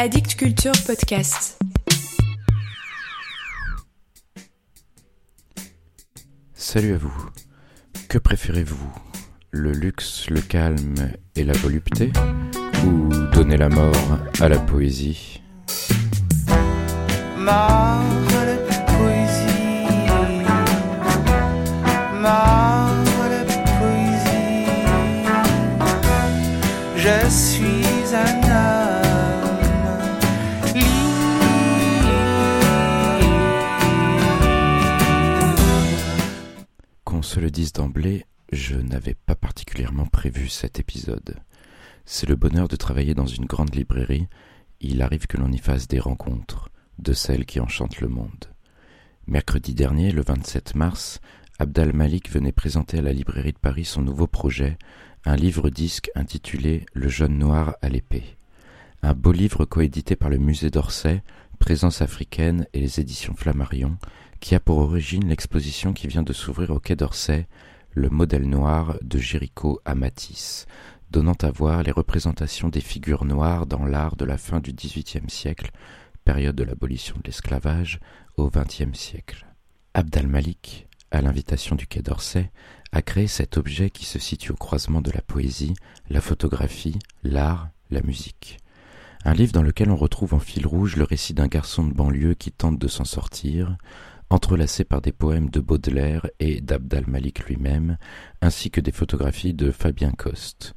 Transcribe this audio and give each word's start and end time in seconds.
Addict 0.00 0.36
Culture 0.36 0.70
Podcast. 0.86 1.58
Salut 6.54 6.94
à 6.94 6.98
vous. 6.98 7.30
Que 8.08 8.18
préférez-vous? 8.18 8.92
Le 9.50 9.72
luxe, 9.72 10.30
le 10.30 10.40
calme 10.40 10.94
et 11.34 11.42
la 11.42 11.52
volupté? 11.54 12.12
Ou 12.86 13.08
donner 13.32 13.56
la 13.56 13.68
mort 13.68 14.20
à 14.40 14.48
la 14.48 14.60
poésie? 14.60 15.42
Mort 17.36 17.50
à 17.50 18.44
la 18.44 18.56
poésie. 18.86 19.84
Mort 22.14 22.94
à 23.24 23.28
la 23.30 23.44
poésie. 23.80 24.64
Je 26.96 27.28
suis 27.28 28.14
un 28.14 28.47
le 37.40 37.50
dise 37.50 37.72
d'emblée, 37.72 38.26
je 38.52 38.76
n'avais 38.76 39.14
pas 39.14 39.34
particulièrement 39.34 40.06
prévu 40.06 40.48
cet 40.48 40.80
épisode. 40.80 41.36
C'est 42.04 42.28
le 42.28 42.36
bonheur 42.36 42.68
de 42.68 42.76
travailler 42.76 43.14
dans 43.14 43.26
une 43.26 43.44
grande 43.44 43.74
librairie, 43.74 44.26
il 44.80 45.02
arrive 45.02 45.26
que 45.26 45.36
l'on 45.36 45.52
y 45.52 45.58
fasse 45.58 45.88
des 45.88 46.00
rencontres, 46.00 46.70
de 46.98 47.12
celles 47.12 47.44
qui 47.44 47.60
enchantent 47.60 48.00
le 48.00 48.08
monde. 48.08 48.46
Mercredi 49.26 49.74
dernier, 49.74 50.10
le 50.10 50.22
27 50.22 50.74
mars, 50.74 51.20
Abdal 51.58 51.92
Malik 51.92 52.30
venait 52.30 52.52
présenter 52.52 52.98
à 52.98 53.02
la 53.02 53.12
librairie 53.12 53.52
de 53.52 53.58
Paris 53.58 53.84
son 53.84 54.02
nouveau 54.02 54.26
projet, 54.26 54.78
un 55.24 55.36
livre-disque 55.36 56.10
intitulé 56.14 56.86
Le 56.94 57.08
jeune 57.08 57.36
noir 57.36 57.76
à 57.82 57.88
l'épée. 57.88 58.36
Un 59.02 59.14
beau 59.14 59.32
livre 59.32 59.64
coédité 59.64 60.16
par 60.16 60.30
le 60.30 60.38
musée 60.38 60.70
d'Orsay, 60.70 61.22
Présence 61.58 62.02
africaine 62.02 62.66
et 62.72 62.80
les 62.80 63.00
éditions 63.00 63.34
Flammarion, 63.34 63.98
qui 64.40 64.54
a 64.54 64.60
pour 64.60 64.78
origine 64.78 65.28
l'exposition 65.28 65.92
qui 65.92 66.06
vient 66.06 66.22
de 66.22 66.32
s'ouvrir 66.32 66.70
au 66.70 66.80
quai 66.80 66.96
d'Orsay, 66.96 67.46
Le 67.90 68.10
modèle 68.10 68.48
noir 68.48 68.96
de 69.02 69.18
Jéricho 69.18 69.80
à 69.84 69.94
Matisse, 69.94 70.66
donnant 71.10 71.36
à 71.42 71.50
voir 71.50 71.82
les 71.82 71.90
représentations 71.90 72.68
des 72.68 72.80
figures 72.80 73.24
noires 73.24 73.66
dans 73.66 73.84
l'art 73.84 74.16
de 74.16 74.24
la 74.24 74.38
fin 74.38 74.60
du 74.60 74.72
XVIIIe 74.72 75.28
siècle, 75.28 75.70
période 76.24 76.54
de 76.54 76.64
l'abolition 76.64 77.16
de 77.16 77.22
l'esclavage, 77.24 77.98
au 78.36 78.50
XXe 78.50 78.96
siècle. 78.96 79.46
Abdal 79.94 80.28
Malik, 80.28 80.86
à 81.10 81.22
l'invitation 81.22 81.74
du 81.74 81.86
Quai 81.86 82.02
d'Orsay, 82.02 82.50
a 82.92 83.02
créé 83.02 83.26
cet 83.26 83.56
objet 83.56 83.90
qui 83.90 84.04
se 84.04 84.18
situe 84.18 84.52
au 84.52 84.56
croisement 84.56 85.00
de 85.00 85.10
la 85.10 85.22
poésie, 85.22 85.74
la 86.10 86.20
photographie, 86.20 86.98
l'art, 87.22 87.70
la 87.90 88.02
musique. 88.02 88.58
Un 89.24 89.34
livre 89.34 89.52
dans 89.52 89.62
lequel 89.62 89.90
on 89.90 89.96
retrouve 89.96 90.34
en 90.34 90.38
fil 90.38 90.66
rouge 90.66 90.96
le 90.96 91.04
récit 91.04 91.34
d'un 91.34 91.48
garçon 91.48 91.84
de 91.84 91.92
banlieue 91.92 92.34
qui 92.34 92.52
tente 92.52 92.78
de 92.78 92.88
s'en 92.88 93.04
sortir, 93.04 93.76
entrelacé 94.30 94.84
par 94.84 95.00
des 95.00 95.12
poèmes 95.12 95.50
de 95.50 95.60
Baudelaire 95.60 96.26
et 96.40 96.60
d'Abdal 96.60 97.04
Malik 97.06 97.46
lui-même, 97.46 97.96
ainsi 98.40 98.70
que 98.70 98.80
des 98.80 98.92
photographies 98.92 99.54
de 99.54 99.70
Fabien 99.70 100.12
Coste. 100.12 100.74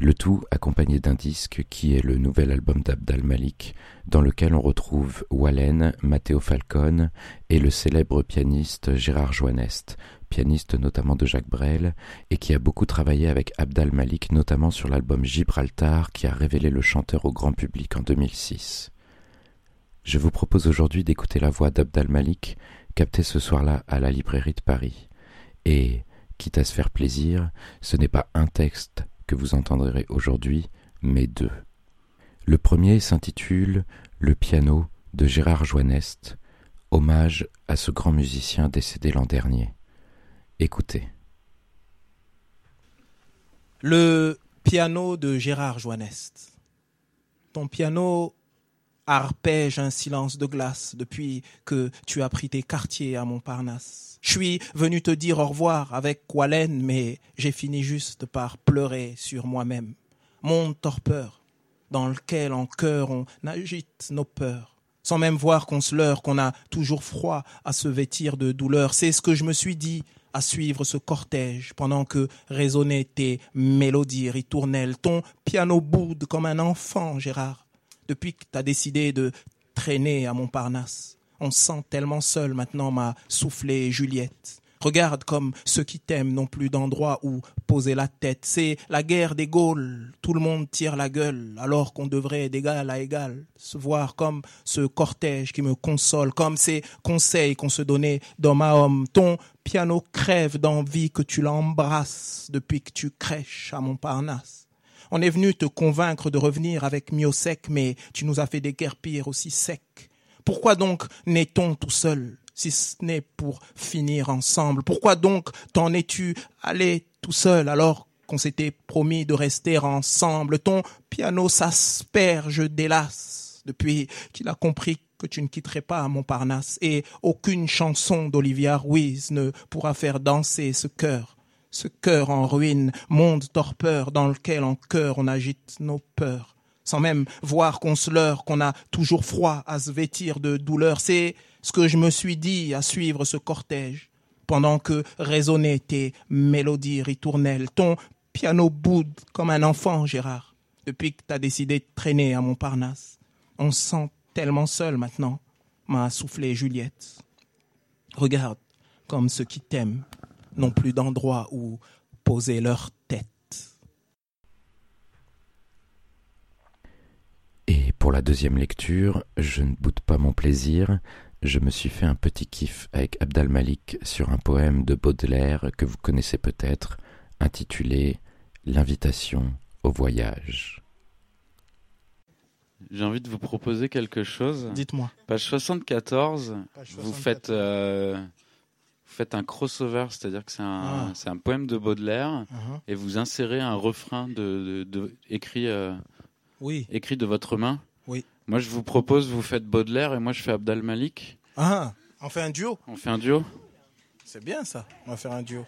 Le 0.00 0.14
tout 0.14 0.42
accompagné 0.50 1.00
d'un 1.00 1.14
disque 1.14 1.64
qui 1.68 1.94
est 1.94 2.02
le 2.02 2.16
nouvel 2.16 2.50
album 2.50 2.82
d'Abdal 2.82 3.22
Malik, 3.22 3.74
dans 4.06 4.22
lequel 4.22 4.54
on 4.54 4.60
retrouve 4.60 5.24
Wallen, 5.30 5.92
Matteo 6.02 6.40
Falcone 6.40 7.10
et 7.50 7.58
le 7.58 7.70
célèbre 7.70 8.22
pianiste 8.22 8.96
Gérard 8.96 9.34
Joannest, 9.34 9.98
pianiste 10.30 10.78
notamment 10.78 11.14
de 11.14 11.26
Jacques 11.26 11.48
Brel, 11.48 11.94
et 12.30 12.38
qui 12.38 12.54
a 12.54 12.58
beaucoup 12.58 12.86
travaillé 12.86 13.28
avec 13.28 13.52
Abdal 13.58 13.92
Malik, 13.92 14.32
notamment 14.32 14.70
sur 14.70 14.88
l'album 14.88 15.24
Gibraltar 15.24 16.10
qui 16.10 16.26
a 16.26 16.32
révélé 16.32 16.70
le 16.70 16.80
chanteur 16.80 17.26
au 17.26 17.32
grand 17.32 17.52
public 17.52 17.96
en 17.96 18.00
2006. 18.00 18.90
Je 20.04 20.18
vous 20.18 20.32
propose 20.32 20.66
aujourd'hui 20.66 21.04
d'écouter 21.04 21.38
la 21.38 21.50
voix 21.50 21.70
d'Abdal 21.70 22.08
Malik, 22.08 22.56
captée 22.94 23.22
ce 23.22 23.38
soir-là 23.38 23.84
à 23.88 24.00
la 24.00 24.10
librairie 24.10 24.54
de 24.54 24.62
Paris. 24.62 25.08
Et, 25.64 26.04
quitte 26.38 26.58
à 26.58 26.64
se 26.64 26.72
faire 26.72 26.90
plaisir, 26.90 27.50
ce 27.80 27.96
n'est 27.96 28.08
pas 28.08 28.28
un 28.34 28.46
texte 28.46 29.04
que 29.26 29.34
vous 29.34 29.54
entendrez 29.54 30.06
aujourd'hui, 30.08 30.68
mais 31.00 31.26
deux. 31.26 31.50
Le 32.44 32.58
premier 32.58 33.00
s'intitule 33.00 33.84
Le 34.18 34.34
piano 34.34 34.86
de 35.14 35.26
Gérard 35.26 35.64
Joannest, 35.64 36.36
hommage 36.90 37.46
à 37.68 37.76
ce 37.76 37.90
grand 37.90 38.12
musicien 38.12 38.68
décédé 38.68 39.12
l'an 39.12 39.26
dernier. 39.26 39.72
Écoutez. 40.58 41.08
Le 43.80 44.38
piano 44.64 45.16
de 45.16 45.38
Gérard 45.38 45.78
Joannest. 45.78 46.56
Ton 47.52 47.68
piano 47.68 48.34
arpège 49.06 49.78
un 49.78 49.90
silence 49.90 50.38
de 50.38 50.46
glace 50.46 50.94
depuis 50.96 51.42
que 51.64 51.90
tu 52.06 52.22
as 52.22 52.28
pris 52.28 52.48
tes 52.48 52.62
quartiers 52.62 53.16
à 53.16 53.24
Montparnasse. 53.24 54.18
Je 54.20 54.30
suis 54.30 54.60
venu 54.74 55.02
te 55.02 55.10
dire 55.10 55.38
au 55.38 55.46
revoir 55.46 55.94
avec 55.94 56.22
Wallen, 56.32 56.82
mais 56.82 57.18
j'ai 57.36 57.52
fini 57.52 57.82
juste 57.82 58.26
par 58.26 58.58
pleurer 58.58 59.14
sur 59.16 59.46
moi-même. 59.46 59.94
Mon 60.42 60.72
torpeur, 60.74 61.42
dans 61.90 62.08
lequel 62.08 62.52
en 62.52 62.66
cœur 62.66 63.10
on 63.10 63.26
agite 63.46 64.08
nos 64.10 64.24
peurs, 64.24 64.76
sans 65.02 65.18
même 65.18 65.36
voir 65.36 65.66
qu'on 65.66 65.80
se 65.80 65.94
leurre, 65.94 66.22
qu'on 66.22 66.38
a 66.38 66.52
toujours 66.70 67.02
froid 67.02 67.42
à 67.64 67.72
se 67.72 67.88
vêtir 67.88 68.36
de 68.36 68.52
douleur. 68.52 68.94
C'est 68.94 69.12
ce 69.12 69.22
que 69.22 69.34
je 69.34 69.44
me 69.44 69.52
suis 69.52 69.76
dit 69.76 70.04
à 70.32 70.40
suivre 70.40 70.84
ce 70.84 70.96
cortège 70.96 71.74
pendant 71.74 72.04
que 72.04 72.28
résonnaient 72.48 73.04
tes 73.04 73.40
mélodies 73.54 74.30
ritournelles. 74.30 74.96
Ton 74.96 75.22
piano 75.44 75.80
boude 75.80 76.26
comme 76.26 76.46
un 76.46 76.58
enfant, 76.58 77.18
Gérard 77.18 77.61
depuis 78.08 78.34
que 78.34 78.44
tu 78.50 78.58
as 78.58 78.62
décidé 78.62 79.12
de 79.12 79.32
traîner 79.74 80.26
à 80.26 80.34
Montparnasse. 80.34 81.16
On 81.40 81.50
se 81.50 81.58
sent 81.58 81.82
tellement 81.90 82.20
seul 82.20 82.54
maintenant, 82.54 82.90
m'a 82.90 83.14
soufflé 83.28 83.90
Juliette. 83.90 84.62
Regarde 84.82 85.22
comme 85.22 85.52
ceux 85.64 85.84
qui 85.84 86.00
t'aiment 86.00 86.32
n'ont 86.32 86.46
plus 86.46 86.68
d'endroit 86.68 87.20
où 87.22 87.40
poser 87.68 87.94
la 87.94 88.08
tête. 88.08 88.40
C'est 88.42 88.76
la 88.88 89.04
guerre 89.04 89.36
des 89.36 89.46
Gaules. 89.46 90.10
Tout 90.22 90.34
le 90.34 90.40
monde 90.40 90.68
tire 90.68 90.96
la 90.96 91.08
gueule 91.08 91.54
alors 91.60 91.92
qu'on 91.92 92.08
devrait 92.08 92.48
d'égal 92.48 92.90
à 92.90 92.98
égal 92.98 93.44
se 93.56 93.78
voir 93.78 94.16
comme 94.16 94.42
ce 94.64 94.80
cortège 94.80 95.52
qui 95.52 95.62
me 95.62 95.76
console, 95.76 96.32
comme 96.34 96.56
ces 96.56 96.82
conseils 97.04 97.54
qu'on 97.54 97.68
se 97.68 97.82
donnait 97.82 98.18
d'homme 98.40 98.62
à 98.62 98.74
homme. 98.74 99.06
Ton 99.12 99.36
piano 99.62 100.02
crève 100.12 100.58
d'envie 100.58 101.12
que 101.12 101.22
tu 101.22 101.42
l'embrasses 101.42 102.48
depuis 102.50 102.80
que 102.80 102.90
tu 102.90 103.12
crèches 103.12 103.72
à 103.72 103.80
Montparnasse. 103.80 104.66
On 105.14 105.20
est 105.20 105.28
venu 105.28 105.54
te 105.54 105.66
convaincre 105.66 106.30
de 106.30 106.38
revenir 106.38 106.84
avec 106.84 107.12
Miosec, 107.12 107.68
mais 107.68 107.96
tu 108.14 108.24
nous 108.24 108.40
as 108.40 108.46
fait 108.46 108.62
déguerpir 108.62 109.28
aussi 109.28 109.50
sec. 109.50 109.82
Pourquoi 110.42 110.74
donc 110.74 111.04
n'est-on 111.26 111.74
tout 111.74 111.90
seul, 111.90 112.38
si 112.54 112.70
ce 112.70 112.96
n'est 113.02 113.20
pour 113.20 113.60
finir 113.76 114.30
ensemble? 114.30 114.82
Pourquoi 114.82 115.14
donc 115.14 115.50
t'en 115.74 115.92
es-tu 115.92 116.34
allé 116.62 117.04
tout 117.20 117.30
seul 117.30 117.68
alors 117.68 118.08
qu'on 118.26 118.38
s'était 118.38 118.70
promis 118.70 119.26
de 119.26 119.34
rester 119.34 119.76
ensemble? 119.76 120.58
Ton 120.58 120.82
piano 121.10 121.46
s'asperge 121.50 122.70
d'hélas 122.70 123.60
depuis 123.66 124.08
qu'il 124.32 124.48
a 124.48 124.54
compris 124.54 124.96
que 125.18 125.26
tu 125.26 125.42
ne 125.42 125.48
quitterais 125.48 125.82
pas 125.82 126.08
Montparnasse 126.08 126.78
et 126.80 127.04
aucune 127.20 127.68
chanson 127.68 128.30
d'Olivia 128.30 128.78
Ruiz 128.78 129.30
ne 129.30 129.50
pourra 129.68 129.92
faire 129.92 130.20
danser 130.20 130.72
ce 130.72 130.86
cœur 130.86 131.36
ce 131.72 131.88
cœur 131.88 132.30
en 132.30 132.46
ruine, 132.46 132.92
monde 133.08 133.50
torpeur 133.52 134.12
dans 134.12 134.28
lequel 134.28 134.62
en 134.62 134.76
cœur 134.76 135.18
on 135.18 135.26
agite 135.26 135.76
nos 135.80 135.98
peurs, 136.14 136.54
sans 136.84 137.00
même 137.00 137.24
voir 137.42 137.80
qu'on 137.80 137.96
se 137.96 138.10
leurre, 138.10 138.44
qu'on 138.44 138.60
a 138.60 138.74
toujours 138.92 139.24
froid 139.24 139.64
à 139.66 139.80
se 139.80 139.90
vêtir 139.90 140.38
de 140.38 140.56
douleur. 140.56 141.00
C'est 141.00 141.34
ce 141.62 141.72
que 141.72 141.88
je 141.88 141.96
me 141.96 142.10
suis 142.10 142.36
dit 142.36 142.74
à 142.74 142.82
suivre 142.82 143.24
ce 143.24 143.38
cortège, 143.38 144.10
pendant 144.46 144.78
que 144.78 145.02
résonnaient 145.18 145.78
tes 145.78 146.12
mélodies 146.28 147.02
ritournelles. 147.02 147.70
Ton 147.70 147.96
piano 148.32 148.70
boude 148.70 149.12
comme 149.32 149.50
un 149.50 149.62
enfant, 149.62 150.06
Gérard, 150.06 150.54
depuis 150.86 151.14
que 151.14 151.22
t'as 151.26 151.38
décidé 151.38 151.78
de 151.78 151.86
traîner 151.94 152.34
à 152.34 152.40
Montparnasse. 152.40 153.18
On 153.58 153.70
se 153.70 153.80
sent 153.80 154.10
tellement 154.34 154.66
seul 154.66 154.98
maintenant, 154.98 155.40
m'a 155.88 156.10
soufflé 156.10 156.54
Juliette. 156.54 157.18
Regarde 158.14 158.58
comme 159.06 159.28
ceux 159.28 159.44
qui 159.44 159.60
t'aiment 159.60 160.04
n'ont 160.56 160.70
plus 160.70 160.92
d'endroit 160.92 161.48
où 161.50 161.78
poser 162.24 162.60
leur 162.60 162.90
tête. 163.08 163.26
Et 167.66 167.92
pour 167.98 168.12
la 168.12 168.22
deuxième 168.22 168.58
lecture, 168.58 169.24
je 169.36 169.62
ne 169.62 169.74
boude 169.76 170.00
pas 170.00 170.18
mon 170.18 170.32
plaisir, 170.32 170.98
je 171.42 171.58
me 171.58 171.70
suis 171.70 171.88
fait 171.88 172.06
un 172.06 172.14
petit 172.14 172.46
kiff 172.46 172.88
avec 172.92 173.16
Abdal 173.20 173.48
Malik 173.48 173.98
sur 174.02 174.30
un 174.30 174.38
poème 174.38 174.84
de 174.84 174.94
Baudelaire 174.94 175.70
que 175.76 175.84
vous 175.84 175.96
connaissez 175.96 176.38
peut-être, 176.38 176.96
intitulé 177.40 178.18
L'invitation 178.64 179.52
au 179.82 179.90
voyage. 179.90 180.84
J'ai 182.92 183.04
envie 183.04 183.20
de 183.20 183.28
vous 183.28 183.40
proposer 183.40 183.88
quelque 183.88 184.22
chose. 184.22 184.70
Dites-moi. 184.72 185.10
Page 185.26 185.42
74, 185.42 186.56
Page 186.74 186.92
vous 186.92 187.12
74. 187.12 187.22
faites, 187.24 187.50
euh, 187.50 188.24
vous 189.12 189.16
faites 189.18 189.34
un 189.34 189.44
crossover, 189.44 190.06
c'est-à-dire 190.10 190.42
que 190.44 190.50
c'est 190.52 190.62
un, 190.62 191.12
Ah. 191.12 191.12
un 191.30 191.36
poème 191.36 191.66
de 191.66 191.76
Baudelaire 191.76 192.46
Uh-huh. 192.50 192.80
et 192.88 192.94
vous 192.94 193.18
insérez 193.18 193.60
un 193.60 193.74
refrain 193.74 194.26
de, 194.28 194.34
de- 194.34 194.84
de- 194.84 195.14
écrit, 195.28 195.66
euh, 195.68 195.94
Oui, 196.60 196.86
écrit 196.90 197.16
de 197.18 197.26
votre 197.26 197.56
main. 197.58 197.80
Oui. 198.06 198.24
Moi, 198.46 198.58
je 198.58 198.70
vous 198.70 198.82
propose, 198.82 199.28
vous 199.28 199.42
faites 199.42 199.64
Baudelaire 199.64 200.14
et 200.14 200.18
moi, 200.18 200.32
je 200.32 200.42
fais 200.42 200.52
Abdal 200.52 200.82
Malik. 200.82 201.36
Ah, 201.56 201.92
on 202.22 202.28
fait 202.30 202.40
un 202.42 202.50
duo? 202.50 202.78
On 202.88 202.96
fait 202.96 203.10
un 203.10 203.18
duo? 203.18 203.44
C'est 204.24 204.42
bien 204.42 204.64
ça. 204.64 204.86
On 205.06 205.10
va 205.10 205.16
faire 205.18 205.32
un 205.32 205.42
duo. 205.42 205.66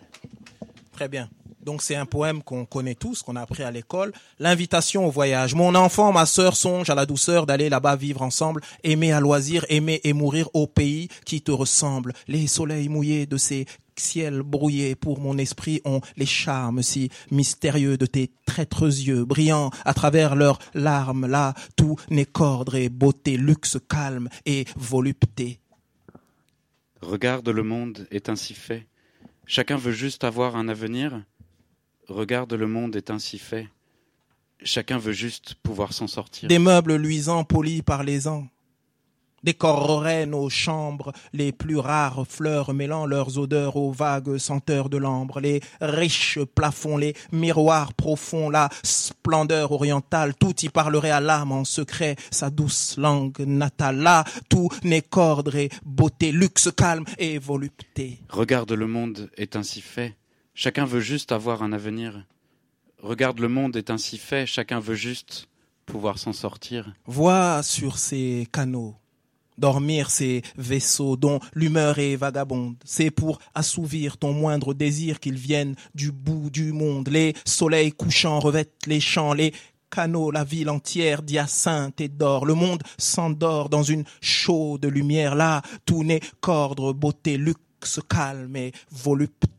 Très 0.92 1.08
bien. 1.08 1.28
Donc 1.64 1.82
c'est 1.82 1.96
un 1.96 2.06
poème 2.06 2.42
qu'on 2.42 2.66
connaît 2.66 2.94
tous, 2.94 3.22
qu'on 3.22 3.36
a 3.36 3.42
appris 3.42 3.62
à 3.62 3.70
l'école. 3.70 4.12
L'invitation 4.38 5.06
au 5.06 5.10
voyage. 5.10 5.54
Mon 5.54 5.74
enfant, 5.74 6.12
ma 6.12 6.26
sœur 6.26 6.56
songe 6.56 6.90
à 6.90 6.94
la 6.94 7.06
douceur 7.06 7.46
d'aller 7.46 7.68
là-bas 7.68 7.96
vivre 7.96 8.22
ensemble, 8.22 8.60
aimer 8.82 9.12
à 9.12 9.20
loisir, 9.20 9.64
aimer 9.68 10.00
et 10.04 10.12
mourir 10.12 10.48
au 10.52 10.66
pays 10.66 11.08
qui 11.24 11.40
te 11.40 11.50
ressemble. 11.50 12.12
Les 12.28 12.46
soleils 12.46 12.88
mouillés 12.88 13.26
de 13.26 13.36
ces 13.36 13.66
ciels 13.96 14.42
brouillés 14.42 14.94
pour 14.94 15.20
mon 15.20 15.38
esprit 15.38 15.80
ont 15.84 16.00
les 16.16 16.26
charmes 16.26 16.82
si 16.82 17.10
mystérieux 17.30 17.96
de 17.96 18.06
tes 18.06 18.30
traîtres 18.44 18.84
yeux 18.84 19.24
brillants 19.24 19.70
à 19.84 19.94
travers 19.94 20.36
leurs 20.36 20.58
larmes. 20.74 21.26
Là, 21.26 21.54
tout 21.76 21.96
n'est 22.10 22.26
qu'ordre 22.26 22.74
et 22.74 22.88
beauté, 22.88 23.36
luxe 23.36 23.78
calme 23.88 24.28
et 24.46 24.64
volupté. 24.76 25.60
Regarde, 27.00 27.48
le 27.48 27.62
monde 27.62 28.06
est 28.10 28.28
ainsi 28.28 28.54
fait. 28.54 28.86
Chacun 29.46 29.76
veut 29.76 29.92
juste 29.92 30.24
avoir 30.24 30.56
un 30.56 30.68
avenir. 30.68 31.22
Regarde, 32.08 32.52
le 32.52 32.66
monde 32.66 32.96
est 32.96 33.10
ainsi 33.10 33.38
fait. 33.38 33.68
Chacun 34.62 34.98
veut 34.98 35.12
juste 35.12 35.54
pouvoir 35.62 35.92
s'en 35.92 36.06
sortir. 36.06 36.48
Des 36.48 36.58
meubles 36.58 36.96
luisants 36.96 37.44
polis 37.44 37.82
par 37.82 38.02
les 38.02 38.28
ans. 38.28 38.46
Décoreraient 39.42 40.24
nos 40.24 40.48
chambres 40.48 41.12
les 41.34 41.52
plus 41.52 41.76
rares 41.76 42.26
fleurs 42.26 42.72
mêlant 42.72 43.04
leurs 43.04 43.38
odeurs 43.38 43.76
aux 43.76 43.92
vagues 43.92 44.38
senteurs 44.38 44.88
de 44.88 44.96
l'ambre, 44.96 45.38
les 45.38 45.60
riches 45.82 46.38
plafonds, 46.54 46.96
les 46.96 47.14
miroirs 47.30 47.92
profonds, 47.92 48.48
la 48.48 48.70
splendeur 48.82 49.72
orientale, 49.72 50.34
tout 50.34 50.54
y 50.62 50.70
parlerait 50.70 51.10
à 51.10 51.20
l'âme 51.20 51.52
en 51.52 51.64
secret, 51.64 52.16
sa 52.30 52.48
douce 52.48 52.96
langue 52.96 53.40
natale. 53.40 53.98
Là, 53.98 54.24
tout 54.48 54.70
n'est 54.82 55.02
qu'ordre 55.02 55.56
et 55.56 55.68
beauté, 55.84 56.32
luxe 56.32 56.70
calme 56.74 57.04
et 57.18 57.36
volupté. 57.38 58.20
Regarde, 58.30 58.72
le 58.72 58.86
monde 58.86 59.30
est 59.36 59.56
ainsi 59.56 59.82
fait. 59.82 60.16
Chacun 60.54 60.84
veut 60.84 61.00
juste 61.00 61.32
avoir 61.32 61.62
un 61.62 61.72
avenir. 61.72 62.24
Regarde, 63.02 63.40
le 63.40 63.48
monde 63.48 63.76
est 63.76 63.90
ainsi 63.90 64.18
fait. 64.18 64.46
Chacun 64.46 64.80
veut 64.80 64.94
juste 64.94 65.48
pouvoir 65.84 66.18
s'en 66.18 66.32
sortir. 66.32 66.94
Vois 67.06 67.62
sur 67.62 67.98
ces 67.98 68.46
canaux 68.52 68.94
dormir 69.58 70.10
ces 70.10 70.42
vaisseaux 70.56 71.16
dont 71.16 71.40
l'humeur 71.54 71.98
est 71.98 72.16
vagabonde. 72.16 72.76
C'est 72.84 73.10
pour 73.10 73.38
assouvir 73.54 74.16
ton 74.16 74.32
moindre 74.32 74.74
désir 74.74 75.20
qu'ils 75.20 75.38
viennent 75.38 75.76
du 75.94 76.12
bout 76.12 76.50
du 76.50 76.72
monde. 76.72 77.08
Les 77.08 77.34
soleils 77.44 77.92
couchants 77.92 78.40
revêtent 78.40 78.86
les 78.86 79.00
champs, 79.00 79.32
les 79.32 79.52
canaux, 79.90 80.30
la 80.30 80.44
ville 80.44 80.70
entière 80.70 81.22
d'hyacinthe 81.22 82.00
et 82.00 82.08
d'or. 82.08 82.46
Le 82.46 82.54
monde 82.54 82.82
s'endort 82.98 83.68
dans 83.68 83.82
une 83.82 84.04
chaude 84.20 84.86
lumière. 84.86 85.34
Là, 85.34 85.62
tout 85.86 86.02
n'est 86.02 86.20
qu'ordre, 86.40 86.92
beauté, 86.92 87.36
luxe, 87.36 88.00
calme 88.08 88.56
et 88.56 88.72
volupté. 88.90 89.53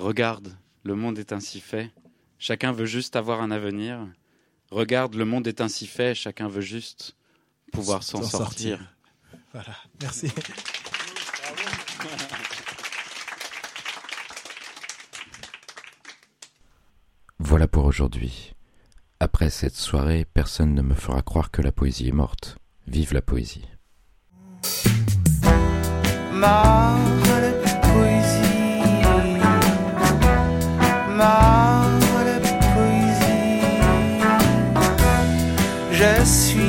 Regarde, 0.00 0.56
le 0.82 0.94
monde 0.94 1.18
est 1.18 1.30
ainsi 1.30 1.60
fait. 1.60 1.90
Chacun 2.38 2.72
veut 2.72 2.86
juste 2.86 3.16
avoir 3.16 3.42
un 3.42 3.50
avenir. 3.50 4.08
Regarde, 4.70 5.14
le 5.14 5.26
monde 5.26 5.46
est 5.46 5.60
ainsi 5.60 5.86
fait. 5.86 6.14
Chacun 6.14 6.48
veut 6.48 6.62
juste 6.62 7.16
pouvoir 7.70 8.02
s'en 8.02 8.22
sortir. 8.22 8.78
sortir. 8.78 8.96
Voilà, 9.52 9.76
merci. 10.00 10.32
Voilà 17.38 17.68
pour 17.68 17.84
aujourd'hui. 17.84 18.54
Après 19.20 19.50
cette 19.50 19.76
soirée, 19.76 20.24
personne 20.24 20.74
ne 20.74 20.80
me 20.80 20.94
fera 20.94 21.20
croire 21.20 21.50
que 21.50 21.60
la 21.60 21.72
poésie 21.72 22.08
est 22.08 22.12
morte. 22.12 22.56
Vive 22.86 23.12
la 23.12 23.20
poésie. 23.20 23.68
bless. 36.20 36.59